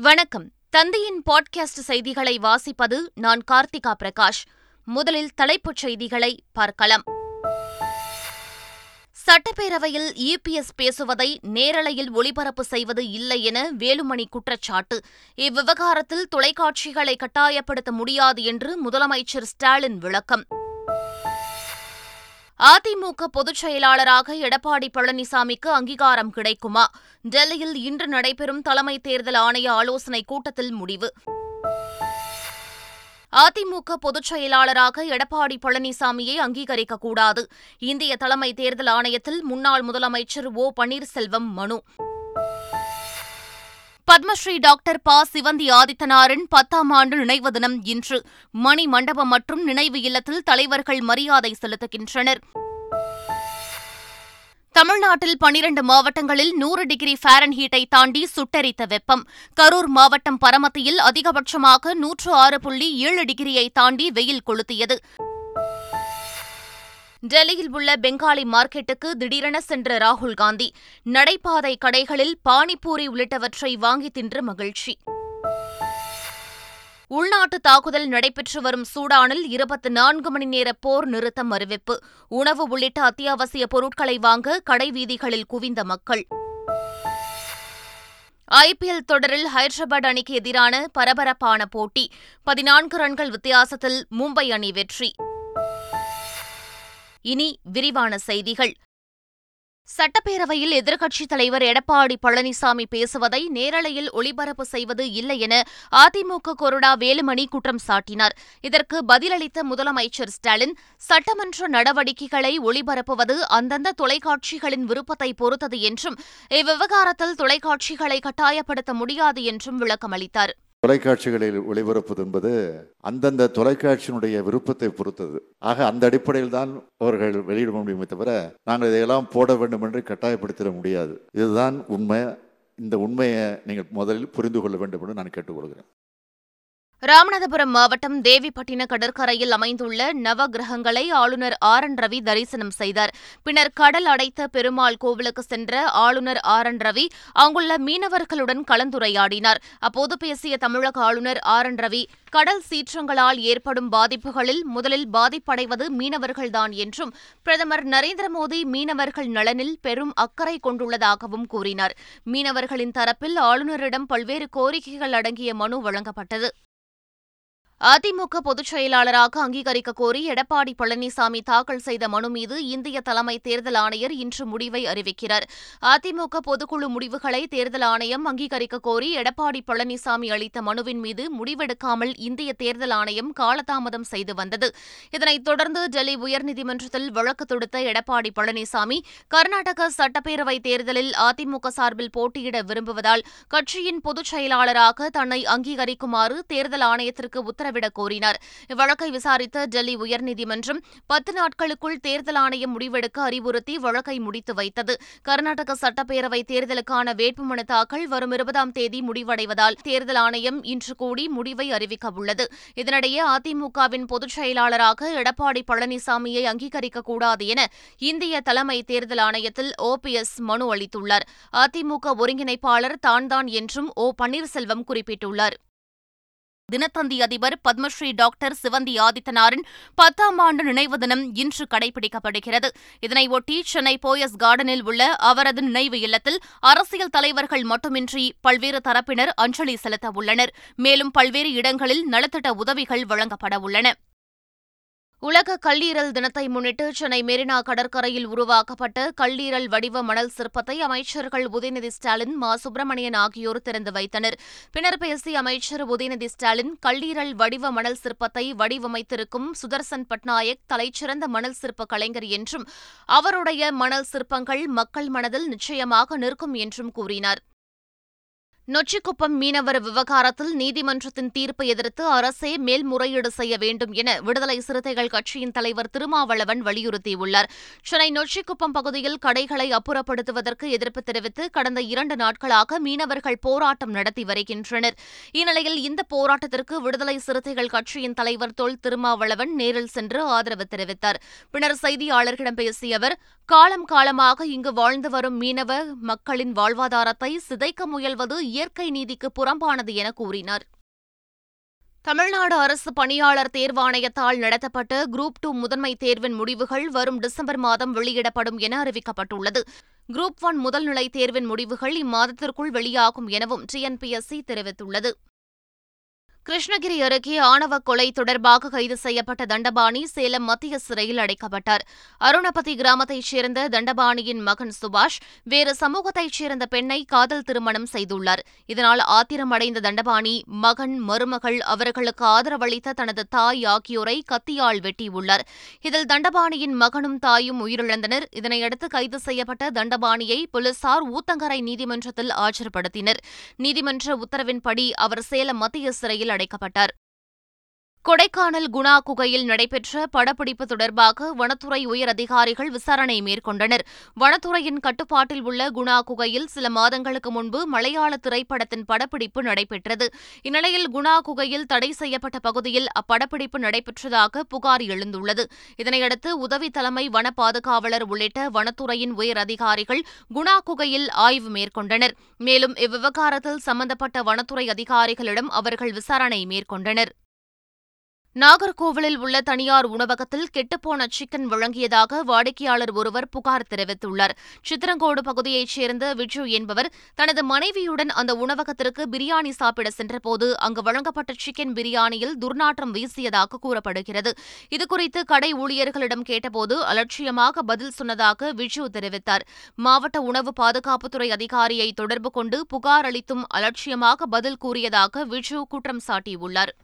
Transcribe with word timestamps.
வணக்கம். 0.00 0.50
தந்தையின் 0.70 1.22
பாட்காஸ்ட் 1.30 1.80
செய்திகளை 1.88 2.38
வாசிப்பது 2.38 2.98
நான் 3.14 3.42
கார்த்திகா 3.50 3.94
பிரகாஷ். 4.04 4.44
முதலில் 4.84 5.34
தலைப்புச் 5.34 5.76
செய்திகளை 5.76 6.42
பார்க்கலாம். 6.52 7.02
சட்டப்பேரவையில் 9.26 10.34
இபிஎஸ் 10.34 10.68
பேசுவதை 10.76 11.40
நேரலையில் 11.42 12.10
ஒளிபரப்பு 12.10 12.64
செய்வது 12.64 13.10
இல்லை 13.10 13.44
என 13.44 13.70
வேலுமணி 13.78 14.24
குற்றச்சாட்டு. 14.30 15.00
இவ்விவகாரத்தில் 15.36 16.28
தொலைக்காட்சிகளை 16.36 17.16
கட்டாயப்படுத்த 17.16 17.90
முடியாது 17.90 18.42
என்று 18.42 18.90
முதலமைச்சர் 18.90 19.42
ஸ்டாலின் 19.42 19.98
விளக்கம். 19.98 20.44
அதிமுக 22.62 23.24
பொதுச் 23.32 23.54
செயலாளராக 23.54 24.34
எடப்பாடி 24.34 24.88
பழனிசாமிக்கு 24.94 25.68
அங்கீகாரம் 25.68 26.30
கிடைக்குமா? 26.30 26.90
டெல்லியில் 27.22 27.74
இன்று 27.74 28.08
நடைபெறும் 28.08 28.62
தலைமை 28.62 28.98
தேர்தல் 28.98 29.34
ஆணைய 29.34 29.68
ஆலோசனைக் 29.68 30.26
கூட்டத்தில் 30.26 30.70
முடிவு. 30.70 31.12
அதிமுக 33.32 33.94
பொதுச் 34.00 34.22
செயலாளராக 34.22 35.04
எடப்பாடி 35.04 35.56
பழனிசாமியை 35.62 36.40
அங்கீகரிக்கக்கூடாது 36.40 37.44
இந்திய 37.78 38.16
தலைமை 38.16 38.54
தேர்தல் 38.54 38.86
ஆணையத்தில் 38.86 39.42
முன்னாள் 39.42 39.84
முதலமைச்சர் 39.84 40.52
ஓ 40.54 40.72
பன்னீர்செல்வம் 40.80 41.48
மனு. 41.52 41.82
பத்மஸ்ரீ 44.10 44.58
டாக்டர் 44.58 45.02
ப. 45.02 45.24
சிவந்தி 45.32 45.66
ஆதித்தனாரின் 45.70 46.44
பத்தாம் 46.48 46.90
ஆண்டு 46.90 47.16
நினைவு 47.16 47.52
தினம் 47.52 47.84
இன்று 47.84 48.24
மணி 48.50 48.86
மண்டபம் 48.86 49.28
மற்றும் 49.28 49.64
நினைவு 49.64 50.00
இல்லத்தில் 50.00 50.42
தலைவர்கள் 50.42 51.00
மரியாதை 51.00 51.56
செலுத்துகின்றனர். 51.60 52.40
தமிழ்நாட்டில் 54.72 55.36
பனிரண்டு 55.38 55.82
மாவட்டங்களில் 55.82 56.56
நூறு 56.56 56.86
டிகிரி 56.86 57.16
ஃபாரன்ஹீட்டை 57.22 57.84
தாண்டி 57.88 58.28
சுட்டெரித்த 58.36 58.86
வெப்பம். 58.88 59.26
கரூர் 59.60 59.86
மாவட்டம் 59.86 60.38
பரமத்தியில் 60.38 60.98
அதிகபட்சமாக 60.98 61.94
நூற்று 61.94 62.32
ஆறு 62.32 62.60
புள்ளி 62.60 62.96
ஏழு 62.96 63.24
டிகிரியை 63.24 63.68
தாண்டி 63.72 64.10
வெயில் 64.10 64.46
கொளுத்தியது. 64.46 64.98
டெல்லியில் 67.26 67.70
உள்ள 67.70 67.96
பெங்காலி 67.96 68.44
மார்க்கெட்டுக்கு 68.44 69.10
திடீரென 69.10 69.60
சென்ற 69.60 69.98
ராகுல் 69.98 70.34
காந்தி 70.34 70.72
நடைபாதை 71.04 71.76
கடைகளில் 71.84 72.34
பானிபூரி 72.48 73.08
உள்ளிட்டவற்றை 73.08 73.72
வாங்கி 73.74 74.10
தின்று 74.10 74.42
மகிழ்ச்சி. 74.42 74.98
உள்நாட்டு 77.08 77.60
தாக்குதல் 77.60 78.06
நடைபெற்று 78.06 78.60
வரும் 78.60 78.84
சூடானில் 78.94 79.46
இருபத்தி 79.46 79.88
நான்கு 79.88 80.30
மணி 80.30 80.44
நேர 80.44 80.72
போர் 80.72 81.06
நிறுத்தம் 81.06 81.50
அறிவிப்பு. 81.50 81.98
உணவு 82.28 82.66
உள்ளிட்ட 82.68 83.02
அத்தியாவசிய 83.02 83.66
பொருட்களை 83.66 84.18
வாங்க 84.18 84.60
கடை 84.64 84.90
வீதிகளில் 84.90 85.46
குவிந்த 85.46 85.84
மக்கள். 85.84 86.26
ஐபிஎல் 88.54 89.04
தொடரில் 89.06 89.48
ஹைதராபாத் 89.56 90.06
அணிக்கு 90.06 90.34
எதிரான 90.34 90.88
பரபரப்பான 90.92 91.66
போட்டி. 91.66 92.10
பதினான்கு 92.44 92.96
ரன்கள் 92.96 93.30
வித்தியாசத்தில் 93.30 94.06
மும்பை 94.18 94.48
அணி 94.48 94.72
வெற்றி. 94.72 95.12
இனி 97.32 97.46
விரிவான 97.74 98.18
செய்திகள். 98.18 98.74
சட்டப்பேரவையில் 99.88 100.72
எதிர்க்கட்சித் 100.78 101.30
தலைவர் 101.32 101.62
எடப்பாடி 101.62 102.16
பழனிசாமி 102.24 102.84
பேசுவதை 102.94 103.40
நேரலையில் 103.54 104.08
ஒளிபரப்பு 104.10 104.64
செய்வது 104.64 105.04
இல்லை 105.12 105.36
என 105.46 105.54
அதிமுக 106.02 106.54
கொறடா 106.62 106.90
வேலுமணி 107.02 107.44
குற்றம் 107.44 107.82
சாட்டினார். 107.86 108.34
இதற்கு 108.60 108.98
பதிலளித்த 109.08 109.64
முதலமைச்சர் 109.70 110.34
ஸ்டாலின் 110.36 110.74
சட்டமன்ற 111.08 111.68
நடவடிக்கைகளை 111.76 112.52
ஒளிபரப்புவது 112.58 113.36
அந்தந்த 113.58 113.94
தொலைக்காட்சிகளின் 114.02 114.86
விருப்பத்தை 114.90 115.30
பொறுத்தது 115.34 115.80
என்றும் 115.80 116.18
இவ்விவகாரத்தில் 116.50 117.38
தொலைக்காட்சிகளை 117.42 118.20
கட்டாயப்படுத்த 118.28 118.94
முடியாது 118.94 119.42
என்றும் 119.44 119.80
விளக்கமளித்தார். 119.82 120.54
தொலைக்காட்சிகளில் 120.86 121.56
ஒளிபரப்புது 121.70 122.22
என்பது 122.24 122.50
அந்தந்த 123.00 123.50
தொலைக்காட்சியினுடைய 123.54 124.42
விருப்பத்தை 124.42 124.88
பொறுத்தது. 124.88 125.38
ஆக 125.58 125.86
அந்த 125.86 126.06
அடிப்படையில் 126.06 126.50
தான் 126.50 126.72
அவர்கள் 127.04 127.36
வெளியிட 127.42 127.70
முடியுமே 127.70 128.04
தவிர 128.04 128.30
நாங்கள் 128.64 128.88
இதையெல்லாம் 128.88 129.26
போட 129.32 129.54
வேண்டும் 129.54 129.82
என்று 129.82 130.02
கட்டாயப்படுத்திட 130.10 130.74
முடியாது. 130.74 131.14
இதுதான் 131.32 131.84
உண்மை. 131.86 132.20
இந்த 132.74 132.98
உண்மையை 132.98 133.44
நீங்கள் 133.66 133.88
முதலில் 133.90 134.28
புரிந்து 134.28 134.60
கொள்ள 134.60 134.76
வேண்டும் 134.76 135.00
என்று 135.00 135.14
நான் 135.14 135.34
கேட்டுக்கொள்கிறேன். 135.36 135.88
ராமநாதபுரம் 137.02 137.72
மாவட்டம் 137.76 138.22
தேவிப்பட்டின 138.22 138.86
கடற்கரையில் 138.86 139.50
அமைந்துள்ள 139.50 140.12
நவகிரகங்களை 140.12 141.10
ஆளுநர் 141.10 141.56
ஆர் 141.60 141.82
என் 141.82 141.94
ரவி 141.94 142.20
தரிசனம் 142.20 142.70
செய்தார். 142.70 143.12
பின்னர் 143.42 143.70
கடல் 143.74 144.04
அடைத்த 144.04 144.46
பெருமாள் 144.46 144.96
கோவிலுக்கு 144.96 145.42
சென்ற 145.42 145.82
ஆளுநர் 146.04 146.40
ஆர் 146.54 146.66
என் 146.66 146.76
ரவி 146.76 147.04
அங்குள்ள 147.32 147.76
மீனவர்களுடன் 147.78 148.62
கலந்துரையாடினார். 148.70 149.60
அப்போது 149.78 150.16
பேசிய 150.16 150.56
தமிழக 150.56 151.00
ஆளுநர் 151.00 151.38
ஆர் 151.38 151.66
என் 151.66 151.74
ரவி 151.74 152.02
கடல் 152.30 152.62
சீற்றங்களால் 152.70 153.36
ஏற்படும் 153.36 153.92
பாதிப்புகளில் 153.92 154.62
முதலில் 154.64 155.08
பாதிப்படைவது 155.12 155.86
மீனவர்கள்தான் 155.98 156.70
என்றும் 156.70 157.14
பிரதமர் 157.42 157.86
நரேந்திர 157.86 158.28
மோடி 158.38 158.62
மீனவர்கள் 158.64 159.26
நலனில் 159.26 159.76
பெரும் 159.80 160.12
அக்கறை 160.14 160.58
கொண்டுள்ளதாகவும் 160.62 161.46
கூறினார். 161.46 161.96
மீனவர்களின் 162.32 162.96
தரப்பில் 162.98 163.38
ஆளுநரிடம் 163.38 164.06
பல்வேறு 164.06 164.48
கோரிக்கைகள் 164.56 165.12
அடங்கிய 165.12 165.54
மனு 165.54 165.90
வழங்கப்பட்டது. 165.90 166.50
அதிமுக 167.80 168.36
பொதுச் 168.42 168.64
செயலாளராக 168.64 169.40
அங்கீகரிக்க 169.40 169.92
கோரி 169.92 170.20
எடப்பாடி 170.30 170.72
பழனிசாமி 170.78 171.40
தாக்கல் 171.44 171.78
செய்த 171.78 172.04
மனு 172.08 172.28
மீது 172.30 172.68
இந்திய 172.68 173.00
தலைமை 173.00 173.34
தேர்தல் 173.38 173.74
ஆணையர் 173.74 174.12
இன்று 174.12 174.46
முடிவை 174.46 174.82
அறிவிக்கிறார். 174.86 175.44
அதிமுக 175.82 176.40
பொதுக்குழு 176.46 176.86
முடிவுகளை 176.88 177.46
தேர்தல் 177.46 177.82
ஆணையம் 177.82 178.24
அங்கீகரிக்க 178.26 178.78
கோரி 178.78 179.10
எடப்பாடி 179.16 179.60
பழனிசாமி 179.66 180.30
அளித்த 180.30 180.62
மனுவின் 180.62 180.98
மீது 180.98 181.26
முடிவெடுக்காமல் 181.38 182.14
இந்திய 182.28 182.52
தேர்தல் 182.52 182.90
ஆணையம் 182.90 183.30
காலதாமதம் 183.40 184.08
செய்து 184.12 184.34
வந்தது. 184.34 184.70
இதனைத் 185.10 185.44
தொடர்ந்து 185.44 185.82
டெல்லி 185.88 186.16
உயர்நீதிமன்றத்தில் 186.16 187.08
வழக்கு 187.10 187.44
தொடுத்த 187.44 187.84
எடப்பாடி 187.92 188.32
பழனிசாமி 188.40 188.98
கர்நாடக 189.28 189.90
சட்டப்பேரவை 189.98 190.56
தேர்தலில் 190.60 191.12
அதிமுக 191.28 191.74
சார்பில் 191.78 192.10
போட்டியிட 192.10 192.56
விரும்புவதால் 192.62 193.26
கட்சியின் 193.48 194.00
பொதுச் 194.00 194.32
செயலாளராக 194.32 195.10
தன்னை 195.10 195.42
அங்கீகரிக்குமாறு 195.44 196.38
தேர்தல் 196.46 196.88
ஆணையத்திற்கு 196.92 197.38
உத்தரவு 197.44 197.64
உத்தரவிடக் 197.66 197.98
கோரினார். 197.98 198.34
இவ்வழக்கை 198.68 199.10
விசாரித்த 199.10 199.64
டெல்லி 199.64 199.96
உயர்நீதிமன்றம் 199.96 200.80
பத்து 201.06 201.32
நாட்களுக்குள் 201.32 201.98
தேர்தல் 201.98 202.34
ஆணையம் 202.34 202.80
முடிவெடுக்க 202.80 203.18
அறிவுறுத்தி 203.18 203.74
வழக்கை 203.74 204.18
முடித்து 204.18 204.54
வைத்தது. 204.54 205.00
கர்நாடக 205.22 205.76
சட்டப்பேரவை 205.80 206.42
தேர்தலுக்கான 206.46 207.12
வேட்புமனு 207.12 207.62
தாக்கல் 207.62 208.08
வரும் 208.08 208.32
இருபதாம் 208.32 208.72
தேதி 208.72 209.00
முடிவடைவதால் 209.00 209.74
தேர்தல் 209.82 210.14
ஆணையம் 210.14 210.62
இன்று 210.62 210.94
கூடி 210.94 211.28
முடிவை 211.28 211.70
அறிவிக்கவுள்ளது 211.70 212.44
இதனிடையே 212.74 213.22
அதிமுகவின் 213.26 214.04
பொதுச் 214.04 214.28
செயலாளராக 214.28 215.22
எடப்பாடி 215.22 215.62
பழனிசாமியை 215.72 216.44
அங்கீகரிக்கக்கூடாது 216.44 217.46
என 217.46 217.66
இந்திய 217.98 218.40
தலைமை 218.40 218.82
தேர்தல் 218.82 219.18
ஆணையத்தில் 219.18 219.70
ஓபிஎஸ் 219.82 220.36
மனு 220.36 220.74
அளித்துள்ளார். 220.74 221.26
அதிமுக 221.52 222.06
ஒருங்கிணைப்பாளர் 222.06 222.94
தான்தான் 223.00 223.46
என்றும் 223.46 223.90
ஓ 223.94 224.12
பன்னீர்செல்வம் 224.22 224.84
குறிப்பிட்டுள்ளார். 224.88 225.56
தினத்தந்தி 226.70 227.16
அதிபர் 227.24 227.54
பத்மஸ்ரீ 227.66 228.08
டாக்டர் 228.12 228.54
சிவந்தி 228.62 228.94
ஆதித்தனாரின் 228.98 229.62
பத்தாம் 229.98 230.38
ஆண்டு 230.38 230.62
நினைவு 230.64 230.96
தினம் 230.98 231.22
இன்று 231.34 231.64
கடைபிடிக்கப்படுகிறது. 231.74 232.68
இதனையொட்டி 233.02 233.56
சென்னை 233.72 233.92
போயஸ் 234.04 234.34
கார்டனில் 234.42 234.82
உள்ள 234.82 235.02
அவரது 235.30 235.62
நினைவு 235.68 236.00
இல்லத்தில் 236.00 236.38
அரசியல் 236.70 237.14
தலைவர்கள் 237.16 237.64
மட்டுமின்றி 237.64 238.24
பல்வேறு 238.40 238.80
தரப்பினர் 238.88 239.32
அஞ்சலி 239.36 239.76
செலுத்த 239.76 240.10
உள்ளனர் 240.14 240.54
மேலும் 240.78 241.14
பல்வேறு 241.18 241.52
இடங்களில் 241.52 242.04
நலத்திட்ட 242.12 242.50
உதவிகள் 242.64 243.06
வழங்கப்பட 243.06 243.56
உள்ளன 243.58 243.94
உலக 245.22 245.54
கல்லீரல் 245.64 246.10
தினத்தை 246.16 246.42
முன்னிட்டு 246.54 246.84
சென்னை 246.98 247.18
மெரினா 247.28 247.54
கடற்கரையில் 247.68 248.26
உருவாக்கப்பட்ட 248.26 248.98
கல்லீரல் 249.20 249.68
வடிவ 249.68 250.02
மணல் 250.02 250.30
சிற்பத்தை 250.36 250.76
அமைச்சர்கள் 250.86 251.46
உதயநிதி 251.48 251.90
ஸ்டாலின் 251.94 252.34
மா. 252.34 252.50
சுப்பிரமணியன் 252.56 253.16
ஆகியோர் 253.22 253.60
திறந்து 253.62 253.92
வைத்தனர். 253.92 254.36
பின்னர் 254.74 254.98
பேசிய 254.98 255.40
அமைச்சர் 255.42 255.84
உதயநிதி 255.94 256.28
ஸ்டாலின் 256.34 256.72
கல்லீரல் 256.86 257.32
வடிவ 257.34 257.72
மணல் 257.78 257.98
சிற்பத்தை 258.02 258.44
வடிவமைத்திருக்கும் 258.60 259.48
சுதர்சன் 259.62 260.06
பட்நாயக் 260.12 260.64
தலைச்சிறந்த 260.74 261.26
மணல் 261.36 261.58
சிற்ப 261.62 261.88
கலைஞர் 261.94 262.28
என்றும் 262.38 262.68
அவருடைய 263.18 263.72
மணல் 263.82 264.08
சிற்பங்கள் 264.12 264.64
மக்கள் 264.80 265.08
மனதில் 265.08 265.48
நிச்சயமாக 265.48 266.16
நிற்கும் 266.16 266.56
என்றும் 266.66 266.92
கூறினார். 266.92 267.42
நொச்சிக்குப்பம் 268.74 269.34
மீனவர் 269.40 269.78
விவகாரத்தில் 269.80 270.54
நீதிமன்றத்தின் 270.60 271.28
தீர்ப்பை 271.32 271.66
எதிர்த்து 271.68 272.04
அரசே 272.06 272.50
மேல்முறையீடு 272.58 273.30
செய்ய 273.30 273.54
வேண்டும் 273.56 273.92
என 273.92 274.20
விடுதலை 274.20 274.56
சிறுத்தைகள் 274.60 275.08
கட்சியின் 275.08 275.52
தலைவர் 275.52 275.90
திருமாவளவன் 275.90 276.62
வலியுறுத்தியுள்ளார். 276.62 277.48
சென்னை 277.82 278.08
நொச்சிக்குப்பம் 278.16 278.74
பகுதியில் 278.78 279.18
கடைகளை 279.18 279.68
அப்புறப்படுத்துவதற்கு 279.72 280.68
எதிர்ப்பு 280.68 281.02
தெரிவித்து 281.02 281.50
கடந்த 281.50 281.80
இரண்டு 281.92 282.16
நாட்களாக 282.16 282.80
மீனவர்கள் 282.80 283.38
போராட்டம் 283.40 283.90
நடத்தி 283.90 284.24
வருகின்றனர். 284.24 284.98
இந்நிலையில் 285.32 285.78
இந்த 285.82 286.04
போராட்டத்திற்கு 286.14 286.74
விடுதலை 286.80 287.16
சிறுத்தைகள் 287.18 287.72
கட்சியின் 287.76 288.14
தலைவர் 288.14 288.54
தொல் 288.54 288.78
திருமாவளவன் 288.80 289.54
நேரில் 289.54 289.94
சென்று 289.96 290.22
ஆதரவு 290.22 290.66
தெரிவித்தார். 290.74 291.20
பின்னர் 291.50 291.78
செய்தியாளர்களிடம் 291.82 292.60
பேசிய 292.62 292.96
அவர் 292.96 293.18
காலம் 293.48 293.84
காலமாக 293.84 294.46
இங்கு 294.46 294.72
வாழ்ந்து 294.72 295.08
வரும் 295.10 295.40
மீனவ 295.40 295.72
மக்களின் 296.00 296.52
வாழ்வாதாரத்தை 296.52 297.28
சிதைக்க 297.48 297.86
முயல்வது 297.86 298.36
இயற்கை 298.56 298.88
நீதிக்கு 298.90 299.28
புறம்பானது 299.38 299.92
என 300.02 300.10
கூறினார். 300.20 300.64
தமிழ்நாடு 302.06 302.56
அரசு 302.64 302.90
பணியாளர் 302.92 303.54
தேர்வாணையத்தால் 303.56 304.42
நடத்தப்பட்ட 304.44 304.98
குரூப் 305.12 305.40
டூ 305.40 305.50
முதன்மை 305.54 305.92
தேர்வின் 305.94 306.36
முடிவுகள் 306.40 306.86
வரும் 306.88 307.18
டிசம்பர் 307.18 307.60
மாதம் 307.64 307.94
வெளியிடப்படும் 307.96 308.58
என 308.66 308.74
அறிவிக்கப்பட்டுள்ளது. 308.82 309.62
குரூப் 310.12 310.42
ஒன் 310.48 310.58
முதல்நிலை 310.66 311.06
தேர்வின் 311.08 311.48
முடிவுகள் 311.50 311.96
இம்மாதத்திற்குள் 312.02 312.72
வெளியாகும் 312.76 313.30
எனவும் 313.36 313.64
டிஎன்பிஎஸ்சி 313.72 314.38
தெரிவித்துள்ளது. 314.50 315.10
கிருஷ்ணகிரி 316.48 316.96
அருகே 317.02 317.36
ஆணவ 317.36 317.78
கொலை 317.78 318.12
தொடர்பாக 318.12 318.68
கைது 318.68 318.96
செய்யப்பட்ட 318.96 319.44
தண்டபாணி 319.44 320.06
சேலம் 320.06 320.44
மத்திய 320.44 320.78
சிறையில் 320.78 321.16
அடைக்கப்பட்டார். 321.16 321.82
அருணபதி 322.20 322.74
கிராமத்தைச் 322.76 323.28
சேர்ந்த 323.30 323.68
தண்டபாணியின் 323.68 324.42
மகன் 324.42 324.72
சுபாஷ் 324.80 325.16
வேறு 325.42 325.74
சமூகத்தைச் 325.80 326.36
சேர்ந்த 326.38 326.66
பெண்ணை 326.66 327.04
காதல் 327.04 327.42
திருமணம் 327.42 327.88
செய்துள்ளார். 327.92 328.42
இதனால் 328.66 329.02
ஆத்திரமடைந்த 329.16 329.80
தண்டபாணி 329.80 330.44
மகன் 330.46 330.98
மருமகள் 330.98 331.60
அவர்களுக்கு 331.60 332.24
ஆதரவளித்த 332.26 332.92
தனது 332.92 333.24
தாய் 333.28 333.64
ஆகியோரை 333.64 334.24
கத்தியால் 334.32 334.80
வெட்டியுள்ளார். 334.86 335.44
இதில் 335.80 336.08
தண்டபாணியின் 336.12 336.76
மகனும் 336.84 337.18
தாயும் 337.18 337.66
உயிரிழந்தனர். 337.66 338.28
இதனையடுத்து 338.32 338.88
கைது 338.88 339.18
செய்யப்பட்ட 339.18 339.70
தண்டபாணியை 339.70 340.40
போலீசார் 340.50 341.06
ஊத்தங்கரை 341.10 341.60
நீதிமன்றத்தில் 341.60 342.32
ஆஜர்படுத்தினர். 342.46 343.22
நீதிமன்ற 343.56 344.18
உத்தரவின்படி 344.22 344.88
அவர் 344.90 345.26
சேலம் 345.32 345.56
மத்திய 345.56 345.92
சிறையில் 345.92 346.34
அடைக்கப்பட்டார். 346.36 346.94
கொடைக்கானல் 348.08 348.66
குணா 348.74 348.98
குகையில் 348.98 349.44
நடைபெற்ற 349.44 350.02
படப்பிடிப்பு 350.06 350.66
தொடர்பாக 350.66 351.28
வனத்துறை 351.32 351.84
உயர் 351.84 352.08
அதிகாரிகள் 352.08 352.70
விசாரணை 352.70 353.16
மேற்கொண்டனர். 353.22 353.82
வனத்துறையின் 354.20 354.78
கட்டுப்பாட்டில் 354.80 355.42
உள்ள 355.42 355.70
குணா 355.70 355.96
குகையில் 356.04 356.46
சில 356.46 356.68
மாதங்களுக்கு 356.68 357.30
முன்பு 357.30 357.66
மலையாள 357.66 358.12
திரைப்படத்தின் 358.16 358.84
படப்பிடிப்பு 358.84 359.42
நடைபெற்றது. 359.42 360.08
இந்நிலையில் 360.42 360.86
குணா 360.90 361.16
குகையில் 361.20 361.66
தடை 361.66 361.90
செய்யப்பட்ட 361.92 362.38
பகுதியில் 362.38 362.88
அப்படப்பிடிப்பு 362.92 363.58
நடைபெற்றதாக 363.58 364.44
புகார் 364.48 364.80
எழுந்துள்ளது. 364.80 365.46
இதனையடுத்து 365.82 366.30
உதவி 366.46 366.70
தலைமை 366.70 367.08
வன 367.08 367.34
பாதுகாவலர் 367.42 368.06
உள்ளிட்ட 368.08 368.48
வனத்துறையின் 368.50 369.10
உயர் 369.10 369.36
அதிகாரிகள் 369.36 370.04
குணா 370.34 370.58
குகையில் 370.64 371.10
ஆய்வு 371.10 371.52
மேற்கொண்டனர். 371.58 372.16
மேலும் 372.38 372.76
இவ்விவகாரத்தில் 372.76 373.62
சம்பந்தப்பட்ட 373.68 374.22
வனத்துறை 374.22 374.68
அதிகாரிகளிடம் 374.68 375.52
அவர்கள் 375.60 375.92
விசாரணை 375.92 376.46
மேற்கொண்டனர். 376.46 377.12
நாகர்கோவிலில் 378.42 379.16
உள்ள 379.16 379.40
தனியார் 379.40 379.86
உணவகத்தில் 379.86 380.48
கெட்டுப்போன 380.52 381.06
சிக்கன் 381.18 381.46
வழங்கியதாக 381.52 382.18
வாடிக்கையாளர் 382.22 382.92
ஒருவர் 382.92 383.28
புகார் 383.28 383.64
தெரிவித்துள்ளார். 383.74 384.34
சித்திரங்கோடு 384.68 385.20
பகுதியைச் 385.22 385.68
சேர்ந்த 385.68 386.14
விஜு 386.14 386.48
என்பவர் 386.48 386.92
தனது 387.14 387.44
மனைவியுடன் 387.44 388.08
அந்த 388.08 388.34
உணவகத்திற்கு 388.34 389.08
பிரியாணி 389.10 389.48
சாப்பிட 389.48 389.90
சென்றபோது 389.90 390.58
அங்கு 390.58 390.82
வழங்கப்பட்ட 390.82 391.32
சிக்கன் 391.44 391.72
பிரியாணியில் 391.72 392.34
துர்நாற்றம் 392.40 392.92
வீசியதாக 392.92 393.60
கூறப்படுகிறது. 393.60 394.32
இதுகுறித்து 394.70 395.22
கடை 395.24 395.54
ஊழியர்களிடம் 395.54 396.22
கேட்டபோது 396.22 396.84
அலட்சியமாக 396.84 397.62
பதில் 397.62 397.90
சொன்னதாக 397.90 398.52
விஜு 398.52 398.84
தெரிவித்தார். 398.92 399.46
மாவட்ட 399.74 400.20
உணவு 400.20 400.52
பாதுகாப்புத்துறை 400.60 401.28
அதிகாரியை 401.28 401.92
தொடர்பு 401.92 402.30
கொண்டு 402.30 402.66
புகார் 402.66 403.04
அளித்தும் 403.04 403.44
அலட்சியமாக 403.48 404.26
பதில் 404.26 404.56
கூறியதாக 404.56 405.24
விஜு 405.24 405.62
குற்றம் 405.68 406.00
சாட்டியுள்ளார். 406.08 406.74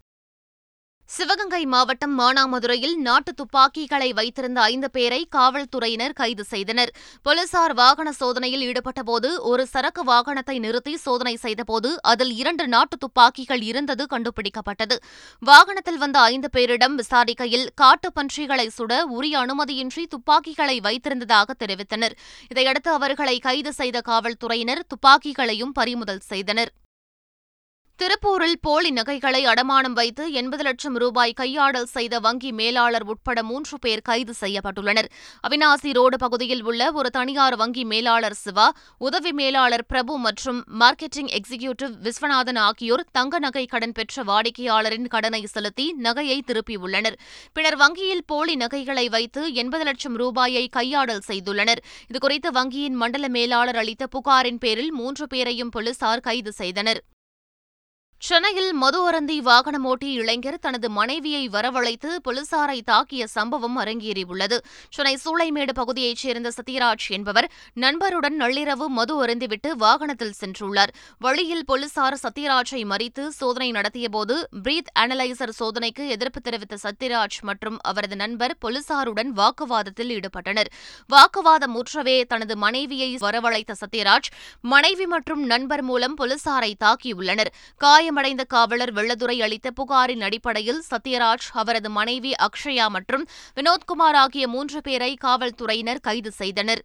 சிவகங்கை 1.12 1.66
மாவட்டம் 1.66 2.18
மானாமதுரையில் 2.18 2.94
நாட்டு 2.94 3.34
துப்பாக்கிகளை 3.34 4.12
வைத்திருந்த 4.12 4.60
ஐந்து 4.60 4.90
பேரை 4.90 5.26
காவல்துறையினர் 5.30 6.12
கைது 6.12 6.44
செய்தனர். 6.44 6.92
போலீசார் 7.22 7.74
வாகன 7.74 8.12
சோதனையில் 8.12 8.72
ஈடுபட்டபோது 8.72 9.38
ஒரு 9.38 9.66
சரக்கு 9.66 10.04
வாகனத்தை 10.04 10.58
நிறுத்தி 10.58 10.96
சோதனை 10.96 11.36
செய்தபோது 11.36 12.02
அதில் 12.02 12.36
இரண்டு 12.36 12.68
நாட்டு 12.68 12.96
துப்பாக்கிகள் 12.96 13.60
இருந்தது 13.60 14.06
கண்டுபிடிக்கப்பட்டது. 14.10 14.96
வாகனத்தில் 15.38 15.98
வந்த 15.98 16.18
ஐந்து 16.18 16.48
பேரிடம் 16.56 16.94
விசாரிக்கையில் 16.94 17.68
காட்டுப் 17.74 18.14
பன்றிகளை 18.14 18.70
சுட 18.78 19.00
உரிய 19.00 19.38
அனுமதியின்றி 19.38 20.06
துப்பாக்கிகளை 20.06 20.80
வைத்திருந்ததாக 20.80 21.50
தெரிவித்தனர். 21.58 22.12
இதையடுத்து 22.48 22.90
அவர்களை 22.90 23.38
கைது 23.38 23.72
செய்த 23.72 24.00
காவல்துறையினர் 24.00 24.86
துப்பாக்கிகளையும் 24.86 25.72
பறிமுதல் 25.72 26.18
செய்தனர். 26.18 26.72
திருப்பூரில் 28.00 28.58
போலி 28.60 28.90
நகைகளை 28.90 29.40
அடமானம் 29.50 29.94
வைத்து 29.98 30.24
எண்பது 30.32 30.62
லட்சம் 30.62 30.96
ரூபாய் 31.02 31.32
கையாடல் 31.32 31.86
செய்த 31.92 32.18
வங்கி 32.18 32.50
மேலாளர் 32.52 33.04
உட்பட 33.12 33.42
மூன்று 33.42 33.76
பேர் 33.78 34.02
கைது 34.02 34.34
செய்யப்பட்டுள்ளனர். 34.40 35.08
அவினாசி 35.48 35.90
ரோடு 35.92 36.16
பகுதியில் 36.16 36.64
உள்ள 36.64 36.92
ஒரு 36.92 37.10
தனியார் 37.10 37.56
வங்கி 37.56 37.84
மேலாளர் 37.84 38.36
சிவா 38.42 38.66
உதவி 38.98 39.32
மேலாளர் 39.32 39.84
பிரபு 39.86 40.16
மற்றும் 40.18 40.58
மார்க்கெட்டிங் 40.82 41.30
எக்ஸிகியூட்டிவ் 41.38 41.94
விஸ்வநாதன் 42.06 42.60
ஆகியோர் 42.66 43.04
தங்க 43.12 43.38
நகை 43.38 43.64
கடன் 43.66 43.92
பெற்ற 43.92 44.24
வாடிக்கையாளரின் 44.32 45.08
கடனை 45.14 45.42
செலுத்தி 45.54 45.86
நகையை 46.08 46.40
திருப்பியுள்ளனர். 46.50 47.18
பின்னர் 47.52 47.76
வங்கியில் 47.76 48.26
போலி 48.26 48.56
நகைகளை 48.56 49.08
வைத்து 49.08 49.54
எண்பது 49.54 49.84
லட்சம் 49.84 50.18
ரூபாயை 50.24 50.68
கையாடல் 50.68 51.24
செய்துள்ளனர். 51.28 51.82
இதுகுறித்து 52.10 52.50
வங்கியின் 52.60 53.00
மண்டல 53.04 53.28
மேலாளர் 53.38 53.76
அளித்த 53.76 54.06
புகாரின் 54.06 54.62
பேரில் 54.66 54.92
மூன்று 54.92 55.26
பேரையும் 55.26 55.74
போலீசார் 55.76 56.26
கைது 56.30 56.52
செய்தனர். 56.62 57.02
சென்னையில் 58.26 58.72
மது 58.72 58.98
அருந்தி 59.06 59.40
வாகனம் 59.40 59.84
ஓட்டிய 59.84 60.20
இளைஞர் 60.20 60.58
தனது 60.58 60.90
மனைவியை 60.90 61.48
வரவழைத்து 61.48 62.10
போலீசாரை 62.26 62.76
தாக்கிய 62.90 63.24
சம்பவம் 63.24 63.78
அரங்கேறியுள்ளது. 63.80 64.56
சென்னை 64.90 65.18
சூளைமேடு 65.24 65.72
பகுதியைச் 65.72 66.16
சேர்ந்த 66.16 66.50
சத்யராஜ் 66.50 67.06
என்பவர் 67.08 67.48
நண்பருடன் 67.76 68.36
நள்ளிரவு 68.42 68.86
மது 68.98 69.14
அருந்திவிட்டு 69.24 69.70
வாகனத்தில் 69.76 70.32
சென்றுள்ளார். 70.40 70.92
வழியில் 71.18 71.64
போலீசார் 71.64 72.18
சத்யராஜை 72.22 72.82
மறித்து 72.92 73.28
சோதனை 73.28 73.70
நடத்தியபோது 73.70 74.36
பிரீத் 74.62 74.92
அனலைசர் 74.98 75.54
சோதனைக்கு 75.58 76.06
எதிர்ப்பு 76.08 76.40
தெரிவித்த 76.40 76.78
சத்யராஜ் 76.84 77.40
மற்றும் 77.40 77.78
அவரது 77.82 78.16
நண்பர் 78.16 78.56
போலீசாருடன் 78.66 79.32
வாக்குவாதத்தில் 79.40 80.14
ஈடுபட்டனர். 80.18 80.72
வாக்குவாதம் 81.08 81.76
முற்றவே 81.76 82.24
தனது 82.24 82.56
மனைவியை 82.56 83.18
வரவழைத்த 83.20 83.78
சத்யராஜ் 83.82 84.30
மனைவி 84.60 85.06
மற்றும் 85.06 85.44
நண்பர் 85.44 85.82
மூலம் 85.82 86.16
போலீசாரை 86.20 86.72
தாக்கியுள்ளனர். 86.86 87.52
காயம் 87.76 88.10
காயமடைந்த 88.12 88.44
காவலர் 88.44 88.90
வெள்ளதுரை 88.92 89.36
அளித்த 89.42 89.68
புகாரின் 89.70 90.22
அடிப்படையில் 90.22 90.80
சத்யராஜ் 90.90 91.46
அவரது 91.52 91.88
மனைவி 91.90 92.32
அக்ஷயா 92.46 92.86
மற்றும் 92.88 93.24
வினோத்குமார் 93.56 94.18
ஆகிய 94.22 94.44
மூன்று 94.48 94.80
பேரை 94.80 95.12
காவல்துறையினர் 95.24 96.00
கைது 96.00 96.30
செய்தனர். 96.40 96.82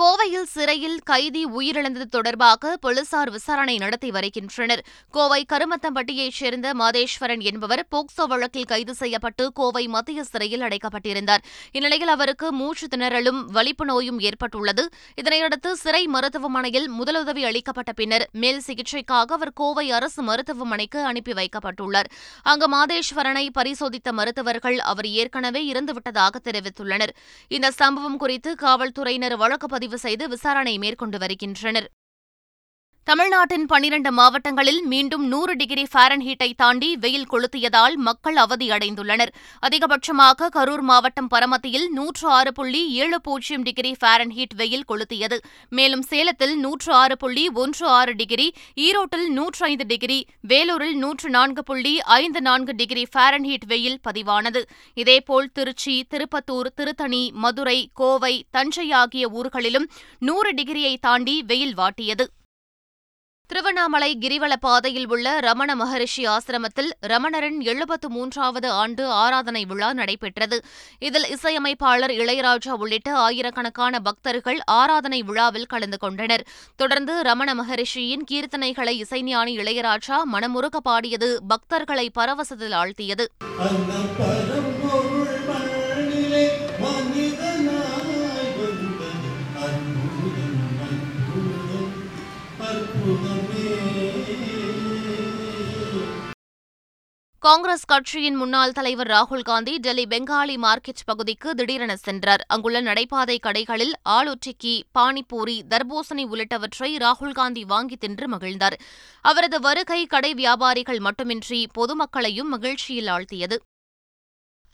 கோவையில் 0.00 0.42
சிறையில் 0.42 1.00
கைதி 1.04 1.46
உயிரிழந்தது 1.46 2.02
தொடர்பாக 2.02 2.76
போலீசார் 2.76 3.30
விசாரணை 3.30 3.78
நடத்தி 3.78 4.10
வருகின்றனர். 4.10 4.84
கோவை 5.10 5.44
கருமத்தம்பட்டியைச் 5.52 6.30
சேர்ந்த 6.30 6.74
மாதேஸ்வரன் 6.74 7.40
என்பவர் 7.40 7.86
போக்சோ 7.90 8.26
வழக்கில் 8.26 8.64
கைது 8.64 8.94
செய்யப்பட்டு 8.94 9.52
கோவை 9.52 9.88
மத்திய 9.88 10.24
சிறையில் 10.24 10.60
அடைக்கப்பட்டிருந்தார். 10.60 11.42
இந்நிலையில் 11.72 12.08
அவருக்கு 12.08 12.52
மூச்சு 12.52 12.88
திணறலும் 12.96 13.44
வலிப்பு 13.44 13.84
நோயும் 13.84 14.20
ஏற்பட்டுள்ளது. 14.20 14.88
இதனையடுத்து 15.22 15.72
சிறை 15.72 16.06
மருத்துவமனையில் 16.06 16.90
முதலுதவி 16.92 17.44
அளிக்கப்பட்ட 17.44 17.92
பின்னர் 17.92 18.28
மேல் 18.32 18.62
சிகிச்சைக்காக 18.66 19.36
அவர் 19.38 19.52
கோவை 19.52 19.90
அரசு 19.90 20.22
மருத்துவமனைக்கு 20.22 21.04
அனுப்பி 21.04 21.32
வைக்கப்பட்டுள்ளார். 21.32 22.10
அங்கு 22.42 22.70
மாதேஸ்வரனை 22.76 23.48
பரிசோதித்த 23.52 24.12
மருத்துவர்கள் 24.12 24.78
அவர் 24.78 25.06
ஏற்கனவே 25.06 25.72
இறந்துவிட்டதாக 25.72 26.42
தெரிவித்துள்ளனர். 26.44 27.14
இந்த 27.48 27.70
சம்பவம் 27.70 28.16
குறித்து 28.16 28.54
காவல்துறையினர் 28.54 29.36
வழக்கு 29.36 29.80
பதிவு 29.82 29.98
செய்து 29.98 30.24
விசாரணை 30.28 30.72
மேற்கொண்டு 30.78 31.18
வருகின்றனர். 31.18 31.86
தமிழ்நாட்டின் 33.06 33.64
பனிரண்டு 33.70 34.10
மாவட்டங்களில் 34.12 34.78
மீண்டும் 34.90 35.24
நூறு 35.28 35.54
டிகிரி 35.60 35.84
ஃபாரன்ஹீட்டை 35.92 36.48
தாண்டி 36.56 36.96
வெயில் 36.96 37.26
கொளுத்தியதால் 37.30 37.94
மக்கள் 38.06 38.36
அவதியடைந்துள்ளனர். 38.36 39.32
அதிகபட்சமாக 39.66 40.48
கரூர் 40.56 40.84
மாவட்டம் 40.90 41.28
பரமத்தியில் 41.28 41.86
நூற்று 41.90 42.28
ஆறு 42.28 42.52
புள்ளி 42.52 42.82
ஏழு 43.02 43.18
பூஜ்ஜியம் 43.20 43.62
டிகிரி 43.62 43.92
ஃபாரன்ஹீட் 44.00 44.54
வெயில் 44.60 44.84
கொளுத்தியது. 44.90 45.38
மேலும் 45.68 46.02
சேலத்தில் 46.10 46.54
நூற்று 46.56 46.92
ஆறு 46.92 47.16
புள்ளி 47.16 47.48
ஒன்று 47.62 47.86
ஆறு 47.86 48.12
டிகிரி 48.20 48.46
ஈரோட்டில் 48.86 49.26
நூற்று 49.38 49.64
ஐந்து 49.66 49.86
டிகிரி 49.92 50.18
வேலூரில் 50.52 50.96
நூற்று 50.96 51.30
நான்கு 51.30 51.64
புள்ளி 51.70 51.94
ஐந்து 52.18 52.42
நான்கு 52.48 52.74
டிகிரி 52.82 53.06
ஃபாரன்ஹீட் 53.14 53.66
வெயில் 53.72 53.98
பதிவானது. 54.08 54.62
இதேபோல் 54.94 55.50
திருச்சி 55.52 55.96
திருப்பத்தூர் 56.14 56.70
திருத்தணி 56.74 57.24
மதுரை 57.32 57.90
கோவை 57.94 58.46
தஞ்சை 58.50 58.86
ஆகிய 58.92 59.28
ஊர்களிலும் 59.28 59.88
நூறு 60.18 60.52
டிகிரியை 60.60 60.94
தாண்டி 61.08 61.36
வெயில் 61.42 61.76
வாட்டியது. 61.82 62.26
திருவண்ணாமலை 63.52 64.18
கிரிவல 64.20 64.52
பாதையில் 64.60 65.08
உள்ள 65.08 65.40
ரமண 65.40 65.74
மகரிஷி 65.74 66.26
ஆசிரமத்தில் 66.26 66.88
ரமணரின் 67.06 67.58
எழுபத்து 67.60 68.10
மூன்றாவது 68.10 68.70
ஆண்டு 68.70 69.06
ஆராதனை 69.06 69.64
விழா 69.64 69.92
நடைபெற்றது. 69.92 70.64
இதில் 70.98 71.26
இசையமைப்பாளர் 71.26 72.10
இளையராஜா 72.10 72.68
உள்ளிட்ட 72.68 73.14
ஆயிரக்கணக்கான 73.14 74.00
பக்தர்கள் 74.00 74.60
ஆராதனை 74.64 75.22
விழாவில் 75.22 75.66
கலந்து 75.66 75.98
கொண்டனர். 75.98 76.44
தொடர்ந்து 76.76 77.22
ரமண 77.22 77.54
மகரிஷியின் 77.54 78.24
கீர்த்தனைகளை 78.30 79.04
இசைஞானி 79.04 79.54
இளையராஜா 79.58 80.18
மனமுருக 80.32 80.76
பாடியது 80.82 81.40
பக்தர்களை 81.48 82.08
பரவசத்தில் 82.18 82.76
ஆழ்த்தியது. 82.82 83.26
காங்கிரஸ் 97.44 97.84
கட்சியின் 97.84 98.34
முன்னாள் 98.34 98.72
தலைவர் 98.72 99.06
ராகுல் 99.06 99.42
காந்தி 99.42 99.78
டெல்லி 99.78 100.04
பெங்காலி 100.04 100.56
மார்க்கெட் 100.56 101.02
பகுதிக்கு 101.04 101.54
திடீரென 101.54 101.96
சென்றார். 101.96 102.44
அங்குள்ள 102.48 102.80
நடைபாதை 102.80 103.38
கடைகளில் 103.42 103.92
ஆளுற்றிக்கி 104.08 104.82
பானிபூரி 104.98 105.56
தர்பூசணி 105.68 106.24
உள்ளிட்டவற்றை 106.26 106.90
ராகுல் 106.96 107.32
காந்தி 107.32 107.64
வாங்கி 107.64 107.96
தின்று 107.96 108.28
மகிழ்ந்தார். 108.28 108.76
அவரது 109.20 109.60
வருகை 109.60 110.06
கடை 110.06 110.34
வியாபாரிகள் 110.34 110.98
மட்டுமின்றி 110.98 111.66
பொதுமக்களையும் 111.78 112.52
மகிழ்ச்சியில் 112.54 113.06
ஆழ்த்தியது. 113.06 113.58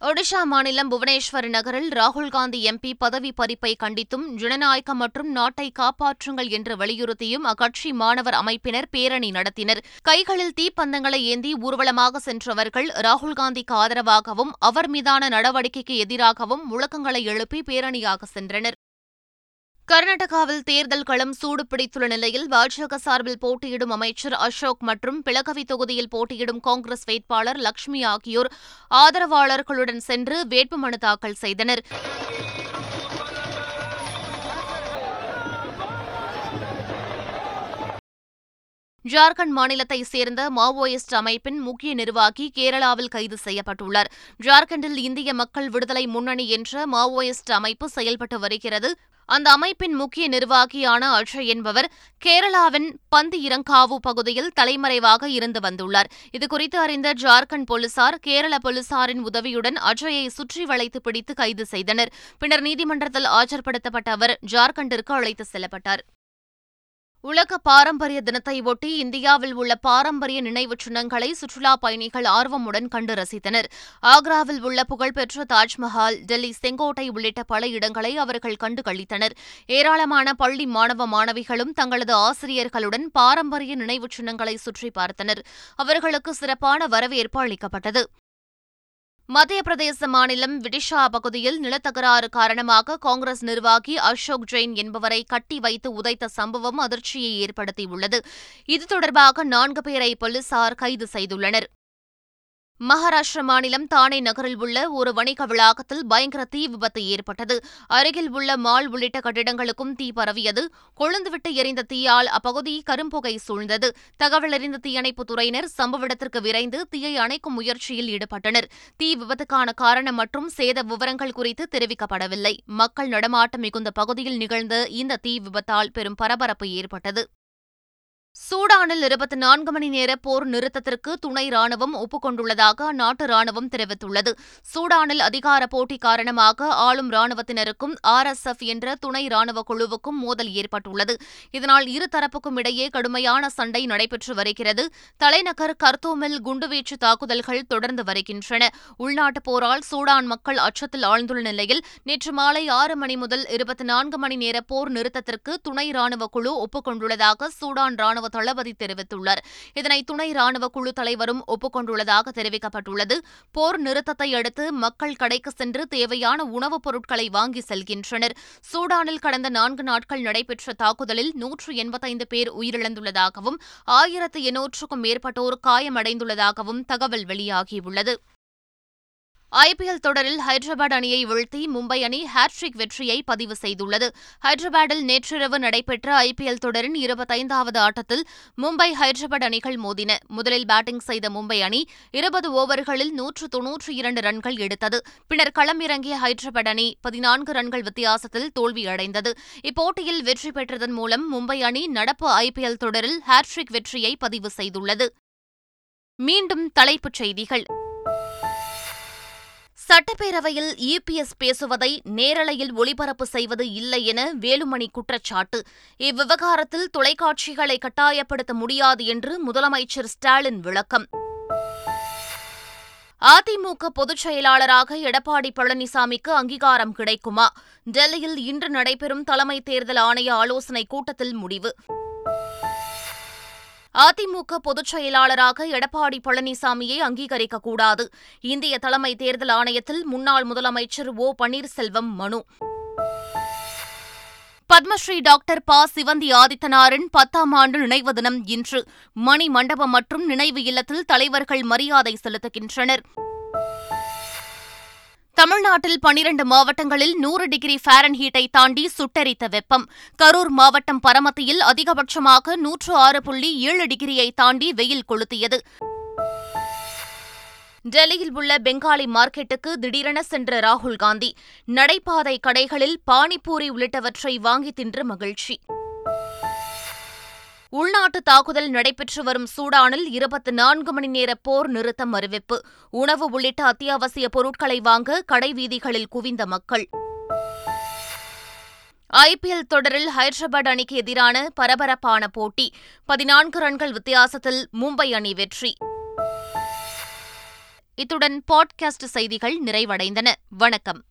ஒடிஷா 0.00 0.40
மாநிலம் 0.44 0.90
புவனேஸ்வர் 0.90 1.46
நகரில் 1.48 1.88
ராகுல் 1.88 2.28
காந்தி 2.28 2.58
எம்பி 2.70 2.90
பதவி 2.98 3.30
பறிப்பை 3.38 3.70
கண்டித்தும் 3.78 4.26
ஜனநாயகம் 4.36 4.96
மற்றும் 4.96 5.30
நாட்டை 5.30 5.72
காப்பாற்றுங்கள் 5.78 6.50
என்று 6.56 6.74
வலியுறுத்தியும் 6.76 7.46
அக்கட்சி 7.52 7.90
மாணவர் 7.92 8.34
அமைப்பினர் 8.34 8.88
பேரணி 8.90 9.30
நடத்தினர். 9.30 9.80
கைகளில் 10.02 10.54
தீப்பந்தங்களை 10.60 11.20
ஏந்தி 11.32 11.54
ஊர்வலமாக 11.54 12.18
சென்றவர்கள் 12.18 12.88
ராகுல்காந்திக்கு 13.06 13.76
ஆதரவாகவும் 13.82 14.52
அவர் 14.58 14.88
மீதான 14.88 15.28
நடவடிக்கைக்கு 15.28 15.96
எதிராகவும் 15.96 16.64
முழக்கங்களை 16.72 17.22
எழுப்பி 17.24 17.62
பேரணியாக 17.70 18.22
சென்றனர். 18.34 18.78
கர்நாடகாவில் 19.90 20.64
தேர்தல் 20.68 21.04
களம் 21.08 21.32
சூடு 21.38 21.62
பிடித்துள்ள 21.70 22.06
நிலையில் 22.12 22.44
பாஜக 22.54 22.96
சார்பில் 23.04 23.38
போட்டியிடும் 23.44 23.92
அமைச்சர் 23.96 24.36
அசோக் 24.46 24.82
மற்றும் 24.88 25.18
பிளகவி 25.26 25.62
தொகுதியில் 25.70 26.10
போட்டியிடும் 26.14 26.60
காங்கிரஸ் 26.66 27.06
வேட்பாளர் 27.10 27.60
லட்சுமி 27.66 28.02
ஆகியோர் 28.12 28.50
ஆதரவாளர்களுடன் 28.90 30.02
சென்று 30.08 30.36
வேட்புமனு 30.52 30.98
தாக்கல் 31.06 31.38
செய்தனர். 31.44 31.82
ஜார்க்கண்ட் 39.04 39.54
மாநிலத்தைச் 39.58 40.08
சேர்ந்த 40.14 40.50
மாவோயிஸ்ட் 40.60 41.18
அமைப்பின் 41.22 41.60
முக்கிய 41.66 41.92
நிர்வாகி 41.94 42.46
கேரளாவில் 42.56 43.14
கைது 43.14 43.36
செய்யப்பட்டுள்ளார். 43.44 44.10
ஜார்க்கண்டில் 44.46 44.98
இந்திய 45.08 45.32
மக்கள் 45.34 45.68
விடுதலை 45.76 46.06
முன்னணி 46.06 46.46
என்ற 46.56 46.86
மாவோயிஸ்ட் 46.96 47.52
அமைப்பு 47.60 47.88
செயல்பட்டு 47.98 48.38
வருகிறது. 48.46 48.90
அந்த 49.28 49.50
அமைப்பின் 49.50 49.94
முக்கிய 49.94 50.28
நிர்வாகியான 50.28 51.02
அட்சய் 51.18 51.48
என்பவர் 51.54 51.88
கேரளாவின் 52.24 52.88
பந்து 53.08 53.38
இரங்காவு 53.40 53.96
பகுதியில் 54.00 54.50
தலைமறைவாக 54.54 55.28
இருந்து 55.28 55.60
வந்துள்ளார். 55.60 56.10
இதுகுறித்து 56.36 56.78
அறிந்த 56.84 57.12
ஜார்க்கண்ட் 57.22 57.68
போலீசார் 57.72 58.18
கேரள 58.20 58.56
போலீசாரின் 58.64 59.22
உதவியுடன் 59.30 59.78
அட்சயை 59.90 60.26
சுற்றி 60.26 60.64
வளைத்து 60.64 61.00
பிடித்து 61.00 61.34
கைது 61.34 61.66
செய்தனர். 61.66 62.12
பின்னர் 62.38 62.60
நீதிமன்றத்தில் 62.60 63.28
ஆஜர்படுத்தப்பட்ட 63.40 64.10
அவர் 64.18 64.38
ஜார்க்கண்டிற்கு 64.52 65.12
அழைத்து 65.20 65.46
செல்லப்பட்டார். 65.52 66.04
உலக 67.20 67.58
பாரம்பரிய 67.58 68.20
தினத்தை 68.20 68.60
ஒட்டி 68.60 68.96
இந்தியாவில் 68.96 69.52
உள்ள 69.52 69.74
பாரம்பரிய 69.74 70.40
நினைவுச் 70.40 70.78
சின்னங்களை 70.78 71.32
சுற்றுலாப் 71.32 71.80
பயணிகள் 71.80 72.24
ஆர்வமுடன் 72.24 72.88
கண்டு 72.88 73.14
ரசித்தனர். 73.14 73.64
ஆக்ராவில் 74.02 74.60
உள்ள 74.60 74.84
புகழ்பெற்ற 74.84 75.44
தாஜ்மஹால் 75.52 76.18
டெல்லி 76.26 76.52
செங்கோட்டை 76.52 77.08
உள்ளிட்ட 77.08 77.42
பல 77.42 77.66
இடங்களை 77.66 78.16
அவர்கள் 78.16 78.56
கண்டு 78.56 78.82
கழித்தனர். 78.82 79.30
ஏராளமான 79.66 80.32
பள்ளி 80.32 80.66
மாணவ 80.66 81.08
மாணவிகளும் 81.08 81.72
தங்களது 81.74 82.14
ஆசிரியர்களுடன் 82.14 83.10
பாரம்பரிய 83.10 83.74
நினைவுச் 83.74 84.10
சின்னங்களை 84.10 84.56
சுற்றி 84.56 84.90
பார்த்தனர். 84.98 85.42
அவர்களுக்கு 85.76 86.34
சிறப்பான 86.34 86.86
வரவேற்பு 86.86 87.40
அளிக்கப்பட்டது. 87.40 88.08
மத்திய 89.30 89.62
பிரதேச 89.62 90.06
மாநிலம் 90.06 90.54
விடிஷா 90.60 91.00
பகுதியில் 91.10 91.58
நிலத்தகராறு 91.60 92.28
காரணமாக 92.28 92.96
காங்கிரஸ் 92.96 93.42
நிர்வாகி 93.44 93.94
அசோக் 93.96 94.46
ஜெயின் 94.52 94.74
என்பவரை 94.74 95.18
கட்டி 95.24 95.60
வைத்து 95.60 95.88
உதைத்த 95.92 96.28
சம்பவம் 96.28 96.78
அதிர்ச்சியை 96.78 97.32
ஏற்படுத்தியுள்ளது. 97.44 98.18
இது 98.66 98.84
தொடர்பாக 98.84 99.44
நான்கு 99.44 99.82
பேரை 99.82 100.14
போலீசார் 100.14 100.74
கைது 100.74 101.08
செய்துள்ளனர். 101.12 101.66
மகாராஷ்டிர 102.84 103.42
மாநிலம் 103.42 103.86
தானே 103.86 104.20
நகரில் 104.20 104.56
உள்ள 104.56 104.90
ஒரு 104.90 105.12
வணிக 105.12 105.46
வளாகத்தில் 105.46 106.06
பயங்கர 106.06 106.44
தீ 106.44 106.68
விபத்து 106.68 107.06
ஏற்பட்டது. 107.06 107.64
அருகில் 107.86 108.30
உள்ள 108.30 108.56
மால் 108.56 108.86
உள்ளிட்ட 108.86 109.18
கட்டிடங்களுக்கும் 109.18 109.94
தீ 109.96 110.12
பரவியது. 110.12 110.70
கொழுந்துவிட்டு 111.00 111.52
எரிந்த 111.52 111.82
தீயால் 111.82 112.26
அப்பகுதி 112.26 112.82
கரும்புகை 112.90 113.36
சூழ்ந்தது. 113.36 113.88
தகவல் 114.16 114.52
அறிந்த 114.52 114.76
தீயணைப்புத் 114.76 115.30
துறையினர் 115.30 115.68
சம்பவ 115.78 116.00
இடத்திற்கு 116.00 116.40
விரைந்து 116.40 116.86
தீயை 116.88 117.16
அணைக்கும் 117.16 117.54
முயற்சியில் 117.54 118.18
ஈடுபட்டனர். 118.18 118.64
தீ 118.96 119.16
விபத்துக்கான 119.16 119.74
காரணம் 119.74 120.14
மற்றும் 120.14 120.50
சேத 120.56 120.82
விவரங்கள் 120.82 121.32
குறித்து 121.32 121.68
தெரிவிக்கப்படவில்லை. 121.70 122.56
மக்கள் 122.64 123.08
நடமாட்டம் 123.08 123.60
மிகுந்த 123.60 123.90
பகுதியில் 123.90 124.36
நிகழ்ந்த 124.36 124.86
இந்த 124.86 125.16
தீ 125.16 125.38
விபத்தால் 125.38 125.90
பெரும் 125.92 126.14
பரபரப்பு 126.14 126.68
ஏற்பட்டது. 126.68 127.28
சூடானில் 128.38 129.02
இருபத்தி 129.02 129.36
நான்கு 129.36 129.72
மணி 129.72 129.88
நேர 129.88 130.16
போர் 130.16 130.44
நிறுத்தத்திற்கு 130.48 131.12
துணை 131.20 131.48
ராணுவம் 131.48 131.94
ஒப்புக்கொண்டுள்ளதாக 131.94 132.84
அந்நாட்டு 132.90 133.24
ராணுவம் 133.24 133.70
தெரிவித்துள்ளது. 133.72 134.32
சூடானில் 134.74 135.18
அதிகார 135.18 135.66
போட்டி 135.66 135.96
காரணமாக 135.96 136.68
ஆளும் 136.68 137.10
ராணுவத்தினருக்கும் 137.12 137.94
ஆர் 138.00 138.26
எஸ் 138.26 138.46
எஃப் 138.46 138.62
என்ற 138.62 138.94
துணை 138.94 139.26
ராணுவ 139.26 139.62
குழுவுக்கும் 139.70 140.18
மோதல் 140.20 140.52
ஏற்பட்டுள்ளது. 140.52 141.16
இதனால் 141.50 141.86
இருதரப்புக்கும் 141.86 142.56
இடையே 142.56 142.88
கடுமையான 142.88 143.48
சண்டை 143.48 143.86
நடைபெற்று 143.86 144.34
வருகிறது. 144.34 144.90
தலைநகர் 145.16 145.76
கர்த்தூமில் 145.84 146.38
குண்டுவீச்சு 146.44 146.98
தாக்குதல்கள் 146.98 147.62
தொடர்ந்து 147.68 148.04
வருகின்றன. 148.04 148.70
உள்நாட்டுப் 148.96 149.44
போரால் 149.44 149.84
சூடான் 149.90 150.30
மக்கள் 150.34 150.56
அச்சத்தில் 150.56 151.02
ஆழ்ந்துள்ள 151.02 151.42
நிலையில் 151.42 151.84
நேற்று 152.02 152.32
மாலை 152.32 152.68
ஆறு 152.68 152.96
மணி 152.96 153.16
முதல் 153.16 153.46
இருபத்தி 153.48 153.84
நான்கு 153.84 154.18
மணி 154.18 154.36
நேர 154.36 154.60
போர் 154.60 154.92
நிறுத்தத்திற்கு 154.92 155.54
துணை 155.62 155.90
ராணுவ 155.90 156.26
குழு 156.26 156.54
ஒப்புக்கொண்டுள்ளதாக 156.64 157.52
சூடான் 157.60 157.94
ராணுவ 157.96 158.26
தளபதி 158.28 158.74
தெரிவித்துள்ளார். 158.78 159.42
இதனை 159.74 160.02
துணை 160.02 160.32
ராணுவ 160.32 160.68
குழு 160.68 160.92
தலைவரும் 160.92 161.44
ஒப்புக்கொண்டுள்ளதாக 161.46 162.28
தெரிவிக்கப்பட்டுள்ளது. 162.34 163.18
போர் 163.52 163.78
நிறுத்தத்தை 163.78 164.34
அடுத்து 164.34 164.72
மக்கள் 164.72 165.16
கடைக்கு 165.16 165.50
சென்று 165.50 165.86
தேவையான 165.86 166.44
உணவுப் 166.44 166.82
பொருட்களை 166.82 167.28
வாங்கி 167.28 167.62
செல்கின்றனர். 167.68 168.34
சூடானில் 168.60 169.18
கடந்த 169.18 169.48
நான்கு 169.48 169.82
நாட்கள் 169.82 170.20
நடைபெற்ற 170.20 170.72
தாக்குதலில் 170.72 171.32
நூற்று 171.34 171.74
எண்பத்தைந்து 171.74 172.26
பேர் 172.26 172.54
உயிரிழந்துள்ளதாகவும் 172.54 173.56
ஆயிரத்து 173.84 174.40
எண்ணூற்றுக்கும் 174.40 175.02
மேற்பட்டோர் 175.02 175.58
காயமடைந்துள்ளதாகவும் 175.66 176.84
தகவல் 176.86 177.24
வெளியாகியுள்ளது. 177.24 178.14
ஐபிஎல் 179.56 179.94
தொடரில் 179.94 180.40
ஹைதராபாத் 180.48 180.92
அணியை 180.92 181.26
வீழ்த்தி 181.26 181.64
மும்பை 181.74 182.00
அணி 182.00 182.26
ஹாட்ரிக் 182.34 182.76
வெற்றியை 182.76 183.22
பதிவு 183.22 183.56
செய்துள்ளது. 183.62 184.08
ஹைதராபாத்தில் 184.42 185.00
நேற்றிரவு 185.00 185.58
நடைபெற்ற 185.58 186.28
ஐபிஎல் 186.28 186.54
தொடரின் 186.54 186.94
இருபத்தைந்தாவது 186.94 187.78
ஆட்டத்தில் 187.78 188.26
மும்பை 188.62 188.92
ஹைதராபாத் 189.00 189.44
அணிகள் 189.44 189.76
மோதின. 189.76 190.16
முதலில் 190.26 190.66
பேட்டிங் 190.66 190.98
செய்த 190.98 191.30
மும்பை 191.30 191.60
அணி 191.60 191.88
இருபது 192.10 192.52
ஓவர்களில் 192.52 193.10
நூற்று 193.10 193.48
தொன்னூற்றி 193.56 193.90
இரண்டு 193.90 194.20
ரன்கள் 194.20 194.56
எடுத்தது. 194.56 195.02
பின்னர் 195.26 195.52
களமிறங்கிய 195.58 196.16
ஹைதராபாத் 196.24 196.68
அணி 196.68 196.96
பதினான்கு 197.00 197.52
ரன்கள் 197.52 197.82
வித்தியாசத்தில் 197.82 198.50
தோல்வியடைந்தது. 198.60 199.32
இப்போட்டியில் 199.60 200.22
வெற்றி 200.22 200.48
பெற்றதன் 200.48 200.92
மூலம் 200.92 201.34
மும்பை 201.34 201.60
அணி 201.60 201.86
நடப்பு 201.86 202.40
ஐபிஎல் 202.40 202.76
தொடரில் 202.76 203.22
ஹாட்ரிக் 203.26 203.70
வெற்றியை 203.70 204.16
பதிவு 204.16 204.50
செய்துள்ளது. 204.56 205.08
மீண்டும் 206.16 206.70
தலைப்புச் 206.72 207.12
செய்திகள். 207.12 207.64
சட்டப்பேரவையில் 209.88 210.96
இபிஎஸ் 210.96 211.30
பேசுவதை 211.38 212.02
நேரலையில் 212.16 212.72
ஒளிபரப்பு 212.72 213.26
செய்வது 213.26 213.72
இல்லை 213.72 214.06
என 214.06 214.32
வேலுமணி 214.40 214.86
குற்றச்சாட்டு. 214.92 215.62
இவ்விவகாரத்தில் 215.98 216.90
தொலைக்காட்சிகளை 216.98 217.76
கட்டாயப்படுத்த 217.78 218.52
முடியாது 218.52 219.04
என்று 219.04 219.52
முதலமைச்சர் 219.52 220.04
ஸ்டாலின் 220.04 220.60
விளக்கம். 220.60 221.06
அதிமுக 223.20 223.86
பொதுச் 223.94 224.16
செயலாளராக 224.16 224.96
எடப்பாடி 224.96 225.50
பழனிசாமிக்கு 225.56 226.30
அங்கீகாரம் 226.30 226.92
கிடைக்குமா? 226.92 227.52
டெல்லியில் 227.84 228.36
இன்று 228.36 228.70
நடைபெறும் 228.70 229.24
தலைமை 229.24 229.60
தேர்தல் 229.60 229.96
ஆணைய 229.96 230.30
ஆலோசனைக் 230.30 230.88
கூட்டத்தில் 230.88 231.32
முடிவு. 231.32 231.74
அதிமுக 233.98 234.56
பொதுச் 234.62 234.84
செயலாளராக 234.84 235.66
எடப்பாடி 235.66 236.18
பழனிசாமியை 236.24 236.98
அங்கீகரிக்கக்கூடாது. 237.02 238.06
இந்திய 238.40 238.78
தலைமை 238.78 239.16
தேர்தல் 239.16 239.48
ஆணையத்தில் 239.48 240.02
முன்னாள் 240.04 240.46
முதலமைச்சர் 240.46 241.08
ஓ 241.16 241.34
பன்னீர்செல்வம் 241.42 242.10
மனு. 242.14 242.44
பத்மஸ்ரீ 244.74 245.20
டாக்டர் 245.20 245.62
ப. 245.64 245.84
சிவந்தி 245.94 246.32
ஆதித்தனாரின் 246.32 247.06
பத்தாம் 247.10 247.52
ஆண்டு 247.52 247.78
நினைவு 247.78 248.14
தினம் 248.14 248.46
இன்று. 248.46 248.84
மணி 249.12 249.48
மண்டபம் 249.48 249.90
மற்றும் 249.90 250.26
நினைவு 250.26 250.62
இல்லத்தில் 250.62 251.04
தலைவர்கள் 251.04 251.62
மரியாதை 251.62 252.18
செலுத்துகின்றனர். 252.22 253.02
தமிழ்நாட்டில் 255.38 256.00
பனிரண்டு 256.00 256.44
மாவட்டங்களில் 256.44 257.18
நூறு 257.18 257.48
டிகிரி 257.48 257.78
ஃபாரன்ஹீட்டை 257.84 258.46
தாண்டி 258.50 258.90
சுட்டெரித்த 258.98 259.48
வெப்பம். 259.50 259.84
கரூர் 260.22 260.48
மாவட்டம் 260.48 261.00
பரமத்தியில் 261.00 261.60
அதிகபட்சமாக 261.60 262.56
நூற்று 262.56 262.94
ஆறு 262.94 263.22
புள்ளி 263.22 263.58
ஏழு 263.58 263.86
டிகிரியை 263.86 264.30
தாண்டி 264.34 264.72
வெயில் 264.72 265.04
கொளுத்தியது. 265.08 265.58
டெல்லியில் 267.82 268.32
உள்ள 268.32 268.58
பெங்காலி 268.58 269.06
மார்க்கெட்டுக்கு 269.06 269.72
திடீரென 269.72 270.22
சென்ற 270.22 270.60
ராகுல் 270.60 270.96
காந்தி 270.96 271.34
நடைபாதை 271.66 272.38
கடைகளில் 272.46 272.96
பானிபூரி 273.10 273.70
உள்ளிட்டவற்றை 273.70 274.36
வாங்கி 274.40 274.72
தின்று 274.72 275.04
மகிழ்ச்சி. 275.04 275.60
உள்நாட்டு 277.70 278.22
தாக்குதல் 278.22 278.70
நடைபெற்று 278.70 279.22
வரும் 279.22 279.46
சூடானில் 279.56 280.08
இருபத்தி 280.08 280.50
நான்கு 280.50 280.92
மணி 280.92 281.06
நேர 281.06 281.34
போர் 281.34 281.68
நிறுத்தம் 281.68 282.12
அறிவிப்பு. 282.12 282.64
உணவு 282.90 283.28
உள்ளிட்ட 283.30 283.64
அத்தியாவசிய 283.64 284.28
பொருட்களை 284.28 284.80
வாங்க 284.80 285.22
கடை 285.22 285.52
வீதிகளில் 285.52 286.08
குவிந்த 286.08 286.46
மக்கள். 286.46 286.88
ஐபிஎல் 289.16 289.66
தொடரில் 289.68 290.10
ஹைதராபாத் 290.18 290.68
அணிக்கு 290.68 290.96
எதிரான 290.96 291.50
பரபரப்பான 291.54 292.28
போட்டி. 292.28 292.72
பதினான்கு 293.06 293.58
ரன்கள் 293.58 293.92
வித்தியாசத்தில் 293.92 294.68
மும்பை 294.80 295.10
அணி 295.10 295.34
வெற்றி. 295.34 295.76
இத்துடன் 297.94 298.42
பாட்காஸ்ட் 298.52 299.04
செய்திகள் 299.04 299.60
நிறைவடைந்தன. 299.64 300.32
வணக்கம். 300.48 301.02